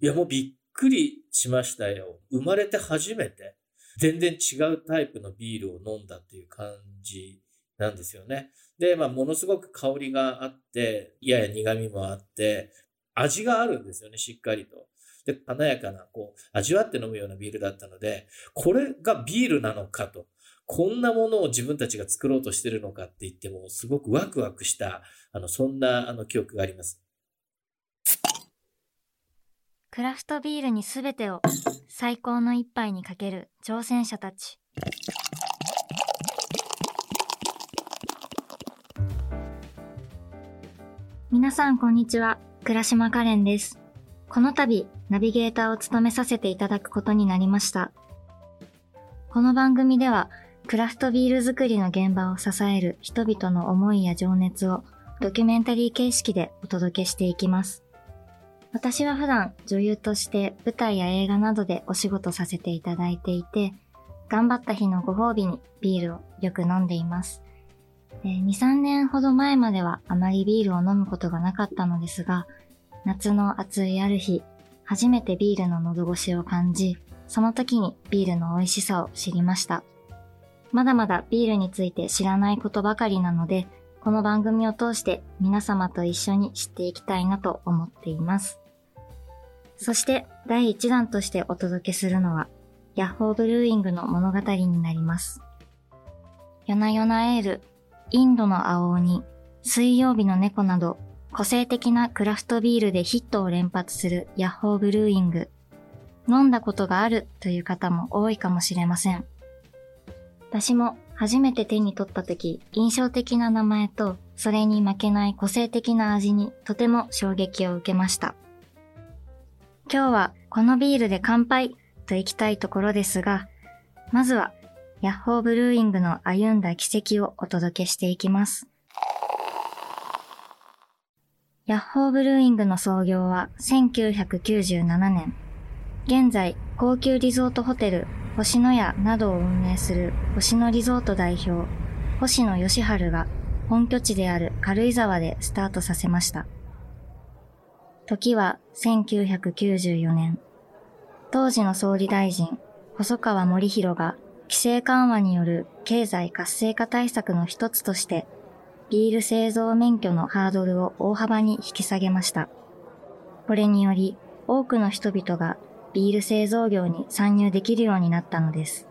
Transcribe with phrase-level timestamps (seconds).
[0.00, 2.20] いや、もうびっくりしましたよ。
[2.30, 3.56] 生まれて初めて、
[3.98, 7.42] 全然違うタイプのビールを飲んだっていう感じ
[7.76, 8.50] なんですよね。
[8.78, 12.72] で、まあ、ものすごく香りがあって、やや苦味もあって、
[13.14, 14.86] 味があるんですよね、しっかりと。
[15.26, 20.26] で、華やかな、こう、味わって飲むようなビールだったので、これがビールなのかと。
[20.64, 27.02] こんなものを自分たちが作ろうとしてるのかって言っても、すごくワクワクした、あの、そんな、あの、記憶があります。
[30.00, 31.42] クラフトビールにすべてを
[31.86, 34.58] 最高の一杯にかける挑戦者たち。
[41.30, 43.78] 皆さんこんにちは、倉島カレンです。
[44.30, 47.92] この度、ナビゲーターを務めさせていただくことになりました。
[49.28, 50.30] この番組では、
[50.66, 54.82] クラフトビール作りの現場を支える人々の思いや情熱を
[55.20, 57.84] ドキュメンタリー形式でお届けしていきます。
[58.72, 63.72] 私は普段女優として舞台や映画などでお仕事させていただいていて、
[64.28, 67.42] 頑張った日のご褒美にビールをよく飲んでいます。
[68.24, 72.46] 2、3年ほど前まではあまりビールを飲むことがなかったのですが、
[73.04, 74.42] 夏の暑いある日、
[74.84, 76.96] 初めてビールの喉越しを感じ、
[77.26, 79.82] その時にビールの美味しさを知りました。
[80.70, 83.66] まだまだビールについて知らないことばかりなので、
[84.00, 88.59] この番組を通して皆様と一緒に知っていきたいなと思っています。
[89.82, 92.48] そして第1弾としてお届けするのは、
[92.96, 95.40] ヤッホーブルーイングの物語になります。
[96.66, 97.62] 夜な夜なエール、
[98.10, 99.22] インドの青鬼、
[99.62, 100.98] 水曜日の猫など
[101.32, 105.48] 個性的なクラフトビールでヒットを連発するヤッホーブルーイング。
[106.28, 109.24] 飲んだことがあるという方も多いかもしれません。
[110.50, 118.34] 私も初めて手に取った時、印象的な名前と、それに負けない個性的な味にとても衝撃を受けました。
[119.92, 121.74] 今日はこのビールで乾杯
[122.06, 123.48] と行きたいところですが、
[124.12, 124.52] まずは
[125.00, 128.68] ヤッホーブルーイングの歩んだ奇跡をお届けしていきます。
[131.66, 135.34] ヤッホーブルーイングの創業は1997年。
[136.06, 141.68] 現在、高級リゾートホテル、星野屋などを運営する星野リゾート代表、
[142.20, 143.26] 星野義治が
[143.68, 146.46] 本拠地である軽井沢でスタートさせました。
[148.16, 150.38] 時は1994年。
[151.30, 152.58] 当時の総理大臣、
[152.96, 158.26] 細川森弘が規制緩和による経済活性化対策の一つとして
[158.90, 162.48] ビール製造免許のハードルを大幅に引き下げました。
[163.46, 164.16] これにより、
[164.48, 165.56] 多くの人々が
[165.92, 168.89] ビール製造業に参入できるようになったのです。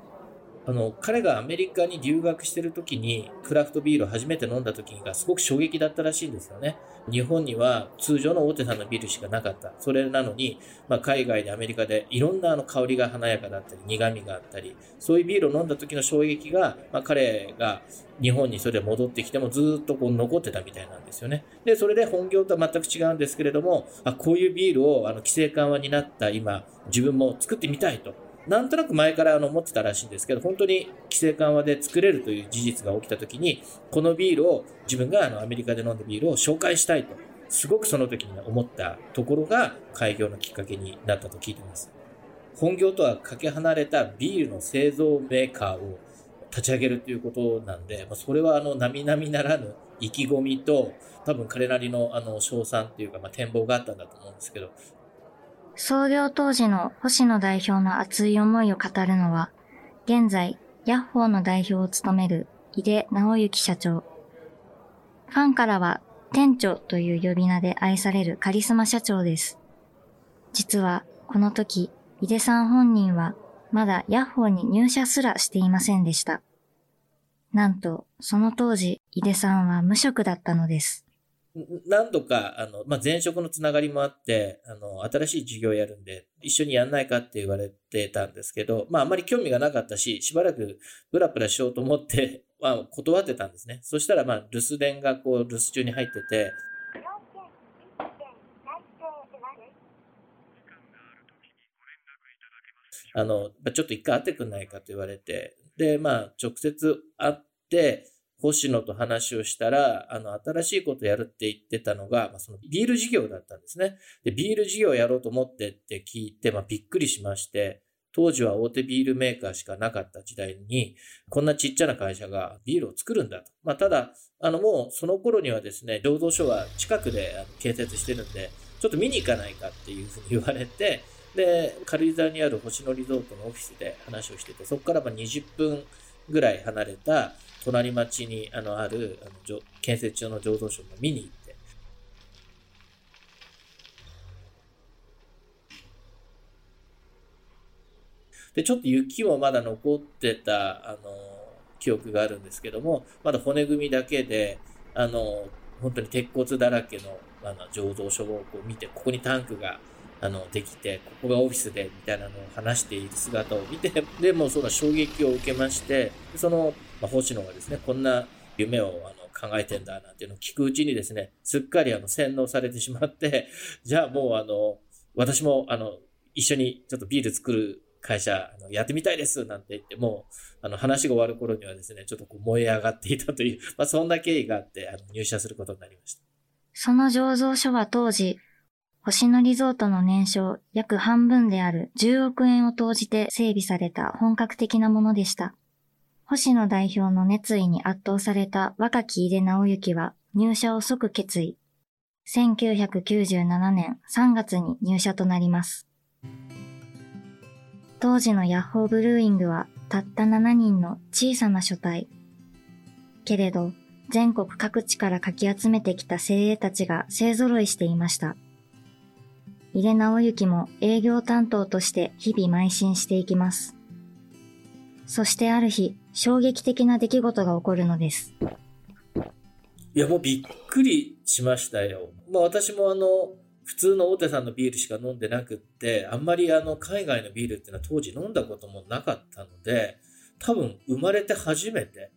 [0.69, 6.77] あの、彼がアメリカに留学してる時に、クラフトビールを初めて飲んだ時がすごく衝撃だったらしいんですよね。
[7.09, 9.73] 日本には通常の大手さんのビールしかなかった。
[9.79, 17.81] それなのに、まあ、海外でアメリカでいろんなあの香りが華やかだったり、苦味があったり、そういうビールを飲んだ時の衝撃が、まあ、彼が
[18.21, 21.45] 日本にそれで戻ってきてもずっとこう残ってたみたいなんですよね。
[21.65, 28.28] で、それで本業とは全く違うんですけれども、あこういうビールをあの規制緩和になった今、自分も作ってみたいと。
[28.47, 37.15] なんとなく前からあの思ってたらしいんですけど、本当に規制緩和で作れるという事実が起きた時に、このビールを自分があのアメリカで飲んだビールを紹介したいと、
[37.49, 41.91] すごくその時に思ったところが開業のきっかけになったと聞いています。
[42.55, 45.97] 本業とはかけ離れたビールの製造メーカーを
[46.49, 50.93] 立ち上げるということなんで、まあ、それはあの並々ならぬ意気込みと、
[51.25, 54.69] 多分彼なりのあの賞賛っていうか、まあ、展望があったんだと思うんですけど、
[55.81, 59.49] 創業当時の星野代表の熱い思いを語るのは、
[60.03, 64.03] 現在、ヤッホーの代表を務める井出直之社長。
[65.27, 66.01] ファンからは、
[66.33, 69.57] 店長という呼び名で愛されるカリスマ社長です。
[70.51, 73.33] 実は、この時、井出さん本人は、
[73.71, 76.41] まだヤッホーに入社すらしていませんでした。
[77.53, 81.05] なんと、その当時、井出さんは無職だったのです。
[81.85, 90.79] 何度か、あの、まあ、前職のつながりもあって、あの、新しい事業やるんで、一緒にやんないかって言われてたんですけど、まあ、あまり興味がなかったし、しばらく
[91.11, 93.79] ブラブラしようと思って、 まあ、断ってたんですね。
[93.83, 96.51] そしたら、まあ、留守電がこう、留守中に入ってて、
[103.13, 113.97] あの、ちょっと一回会ってくんないかと言われて、で、まあ、直接会って、星野と話をしたら、あの、新しいことやるって言ってたのが、まあ、そのビール事業だったんですね。
[114.23, 120.95] で、ビール事業をやろうと思ってって聞いて、まあ、びっくりしまして、当時は大手ビールメーカーしかなかった時代に、
[121.29, 123.51] こんなちっちゃな会社がビールを作るんだと。
[123.63, 128.49] まあ、ただ、あの、もうその頃にはですね、労働所は近くで建設してるんで、
[128.79, 131.01] ちょっと見に行かないかっていうふうに言われて、
[131.35, 135.83] で、軽井沢にある星野リゾートのオフィスで話をしてて、そこからま20分
[136.29, 137.33] ぐらい離れた
[137.65, 141.39] 隣町にあのあるあの建設中の醸造所も見に行って、
[148.53, 151.15] で、ちょっと雪もまだ残ってた、あの、
[151.79, 154.59] 記憶があるんですけども、まだ骨組みだけで、
[154.93, 155.47] あの、
[155.81, 159.79] 本当に鉄骨だらけの、あの、醸造所をこう見て、ここにタンクが、
[160.21, 173.47] あの、できて、ここがオフィスで、みたいなのを話している姿を見て、で、もその衝撃を受けまして、その、まあ、星野がですね、こんな夢をあの考えてんだ、なんていうのを聞くうちにですね、すっかりあの、洗脳されてしまって、
[173.83, 174.79] じゃあもうあの、
[175.15, 175.97] 私もあの、
[176.35, 180.25] 一緒にちょっとビール作る会社、あのやってみたいですなんて言っても
[180.61, 186.21] う、あの話が終わる頃にはですね、ちょっとこう燃え上がっていたという、 まあそんな経緯があって、あの入社することになりました。
[186.73, 188.37] その醸造所は当時、
[189.01, 195.55] 星野リゾートの年商約半分である10億円を投じて整備された本格的なものでした。
[196.31, 201.57] 星野代表の熱意に圧倒された若き井出直之は入社を即決意。
[202.31, 205.87] 1997年3月に入社となります。
[207.99, 212.07] 当時のヤッホーブルーイングはたった7人の小さな書体。
[213.25, 213.71] けれど、
[214.11, 218.35] 全国各地からかき集めてきた精鋭たちが勢揃いしていました。
[219.73, 223.75] 井出直之も営業担当として日々邁進していきます。
[225.07, 228.33] そしてある日、衝撃的な出来事が起こるのです。
[229.95, 232.09] いや、もうびっくりしましたよ。
[232.31, 233.07] まあ私もあの、
[233.63, 239.97] 普通の大手さんのビールしか飲んでなくって、あんまりあの海外のビールっていうのは当時飲んだこともなかったので、
[240.39, 242.11] 多分生まれて初めて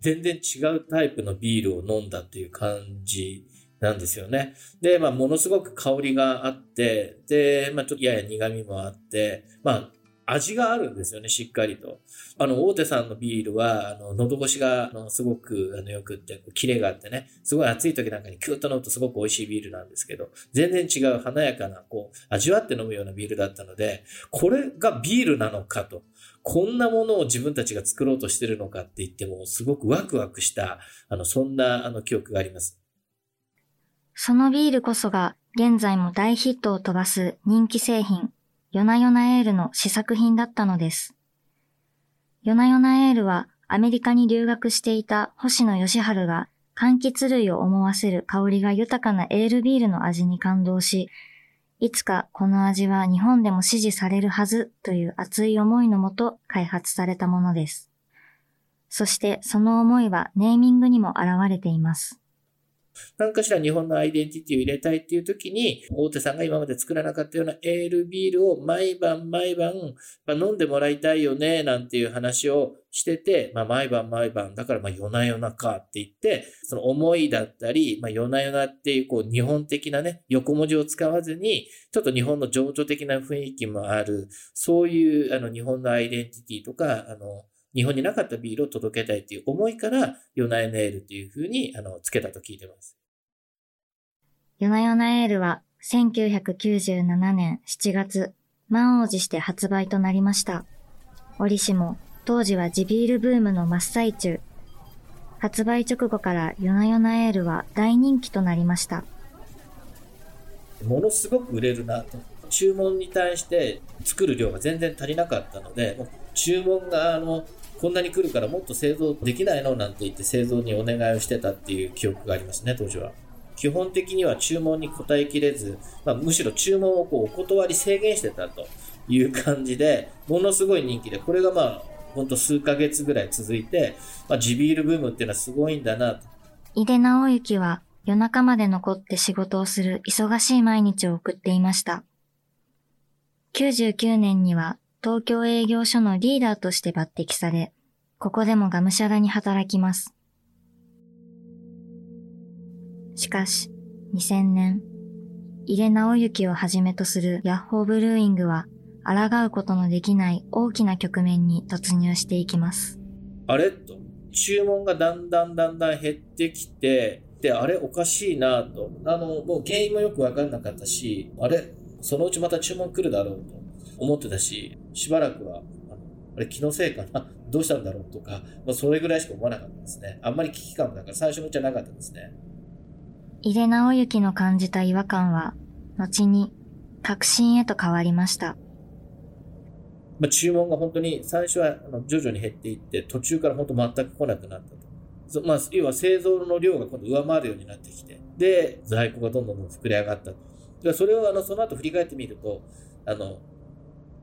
[0.00, 3.46] 全然違うタイプのビールを飲んだっていう感じ
[3.80, 4.54] なんですよね。
[4.80, 9.90] で、まあ、ものすごく香りがあって、で、まあ、ちょっとやや苦味もあって、まあ、
[10.26, 12.00] 味があるんですよね、しっかりと。
[12.38, 26.02] あの、大手さんのビールは、あの、喉越しが、あの、すごく、あの、よくって、キレがあってね、すごい暑い時なんかにキュッと飲むとすごく美味しいビールなんですけど、全然違う華やかな、こう、味わって飲むようなビールだったので、これがビールなのかと。
[26.44, 32.80] こんなものを自分たちが作ろうとしてるのかって言っても、すごくワクワクした、あの、そんな、あの、記憶があります。
[34.14, 38.32] そのビールこそが、現在も大ヒットを飛ばす人気製品、
[38.72, 41.14] ヨナヨナエールの試作品だったのです。
[42.42, 51.10] ヨナヨナエールはアメリカに留学していた星野義治が柑橘類を思わせる香りが豊かなエールビールの味に感動し、
[51.80, 57.90] いつかこの味は日本でも支持されるはずという熱い思いのもと開発されたものです。
[58.88, 62.21] そしてその思いはネーミングにも現れています。
[63.18, 69.72] 何かしら日本のアイデンティティを入れたいっていう時に、大手さんが今まで作らなかったようなエールビールを毎晩毎晩、
[70.26, 87.44] ま、飲んでもらいたいよね、なんていう話をしてて、まあ、毎晩毎晩、だからまあ夜な夜なかって言って、その思いだったり、まあ、夜な夜なっていうこう日本的なね、横文字を使わずに、ちょっと日本の情緒的な雰囲気もある、そういうあの日本のアイデンティティとか、あの、
[87.74, 92.96] 日本になかったビールを届けたいっていう思いから、ヨナヨナエールっていう風に、あの、つけたと聞いてます。
[94.58, 98.34] ヨナヨナエールは、1997年7月、
[98.68, 100.64] 満を持して発売となりました。
[101.38, 104.40] 折しも、当時は地ビールブームの真っ最中。
[105.38, 109.02] 発売直後からヨナヨナエールは大人気となりました。
[110.86, 112.18] ものすごく売れるなと。
[112.48, 115.98] 注文に対して作る量が全然足りなかったので、
[116.34, 117.44] 注文があの
[117.82, 123.10] こんなに来るからもっと製造できないのなんて言って製造にお願いをしてたっていう記憶がありますね、当時は。
[123.56, 128.68] 基本的には注文に応えきれず、まあ、むしろ注文をこうお断り制限してたと
[129.08, 131.82] いう感じで、ものすごい人気で、これがまあ、
[132.14, 133.96] ほんと数ヶ月ぐらい続いて、
[134.28, 136.28] まあ、地ビールブームっていうのはすごいんだなと。
[136.76, 142.04] 井出直之は夜中まで残って仕事をする忙しい毎日を送っていました。
[143.54, 147.72] 99年には東京営業所のリーダーとして抜擢され、
[148.18, 150.14] ここでもがむしゃらに働きます。
[153.16, 153.68] しかし、
[154.14, 154.80] 2000年、
[155.66, 158.66] 入れ直行をはじめとするヤッホーブルーイングは、
[159.04, 163.00] 抗うことのできない大きな局面に突入していきます。
[163.48, 163.72] あれ？
[163.72, 163.96] と、
[164.30, 168.92] 注文がだんだんだんだん減ってきて、で、あれおかしいなと。
[169.04, 171.74] あの、もう原因もよくわかんなかったし、あれ？
[172.00, 173.54] そのうちまた注文来るだろうと
[173.98, 175.62] 思ってたし、しばらくは
[176.36, 177.30] あれ気のせいかな？
[177.50, 180.18] どうしたんだろうとか、まあ、それぐらいしか思わなかったですね。
[180.22, 182.32] あんまり危機感なんか最初のうちはなかったですね。
[183.42, 185.54] 井出直之の感じた違和感は、
[185.98, 186.52] 後に
[187.02, 188.56] 確信へと変わりました。
[190.18, 195.46] まあ、注文が本当に最初は徐々に減っていって、途中から本当全く来なくなったと。
[195.46, 200.92] まあ、要は製造の量が今度上回るようになってきて、で、在庫がどんどん膨れ上がったと。
[200.94, 202.62] それをあのその後振り返ってみると、
[203.04, 203.38] あの、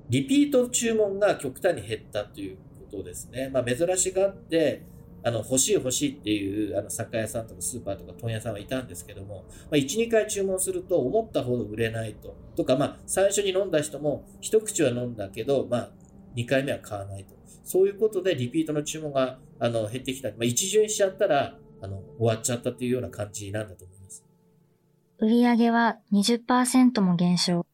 [0.10, 2.58] リピート注文が極端に減ったという
[2.92, 3.50] ことですね。
[3.54, 4.84] まあ、珍しがって、
[5.24, 12.36] あの、欲しい欲しいっていう、あの、酒屋さんとかスーパーとか問屋さんはいたんですけども、まあ、1、2回注文すると思ったほど売れないと。
[12.56, 15.92] とか、まあ、最初に飲んだ人も、一口は飲んだけど、まあ、
[16.36, 17.36] 2回目は買わないと。
[17.64, 20.30] そういうことで、リピートの注文が、あの、減ってきた。
[20.30, 24.26] まあ、一巡しちゃったら、あの、終わっちゃったっていうような感じなんだと思います。
[25.20, 27.69] 売上は20%も減少。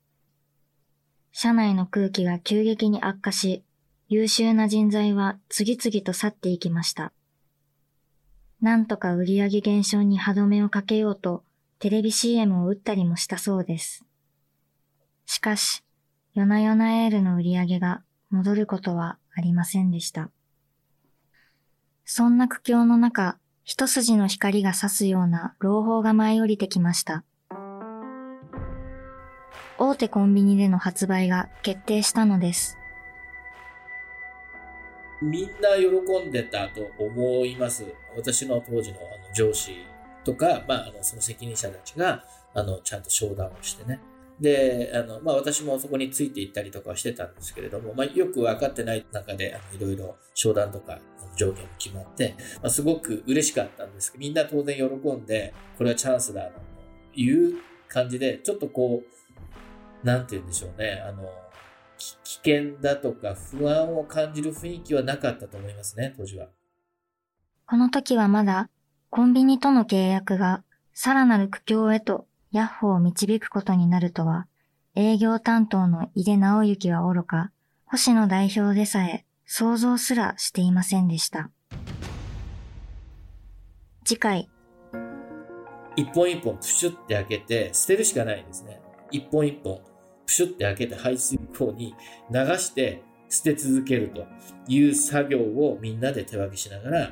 [1.37, 3.61] 社内の空気が急激に悪化し、
[4.07, 7.11] 優秀な人材は次々と去っていきました。
[8.61, 11.43] なんとか売上減少に歯止めをかけようと
[11.79, 14.05] テレビ CM を打ったりもしたそうです。
[15.25, 15.83] しかし、
[16.35, 20.29] 夜な夜なエールの売り上げが戻ることはありませんでした。
[22.05, 27.25] そんな苦境の中、一筋の光が差すような朗報が舞い降りてきました。
[29.77, 32.77] 大手コンビニでの発売が決定したのです。
[35.21, 37.85] みんな喜んでたと思います。
[38.15, 39.73] 私の当時のあの上司
[40.23, 43.99] とか、まあ、あのその責任者たちがあのちゃんと商談をしてね。
[44.39, 50.99] で、あの、まあ、私もそこについていったりとかはしてたんですけれども、まあ、よく分かってない中で、あの、いろいろ商談とか
[51.37, 56.59] 条件も決まって、まあ、すごく嬉しかったんですけど、みんな当然喜んで、これはチャンスだ、と
[57.15, 57.55] いう
[57.87, 59.24] 感じで、ちょっとこう、
[60.05, 61.23] なんて言うんでしょうね、あの、
[61.97, 66.47] 危険だとか不安を感じる雰囲気はなかったと思いますね、当時は。
[67.65, 68.69] この時はまだ、
[69.09, 74.45] コンビニとの契約がさらなる苦境へとヤッホーを導くことになるとは、
[74.93, 77.51] 営業担当の井出直之は愚か、
[77.85, 81.49] 星野代表でさえ想像すらしていませんでした。
[84.03, 84.49] 次回。
[85.95, 88.79] 一本一本プシュって開けて捨てるしかないんですね。
[89.09, 89.94] 一本一本
[90.25, 91.95] プシュって開けて排水口に
[92.31, 94.25] 流して捨て続けると
[94.67, 97.11] いう作業をみんなで手分けしながら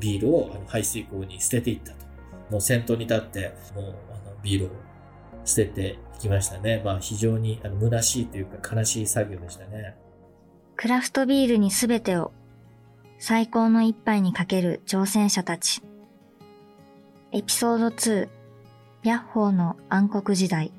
[0.00, 2.04] ビールをあの排水口に捨てていったと。
[2.50, 4.70] もう先頭に立って、もうあのビールを
[5.44, 6.82] 捨てていきましたね。
[6.84, 9.96] まあ非常にあの虚しいというか悲しい作業でしたね。
[10.76, 12.32] クラフトビールにすべてを
[13.18, 15.82] 最高の一杯にかける挑戦者たち。
[17.32, 18.28] エピソード2、
[19.02, 20.72] ヤッホーの暗黒時代。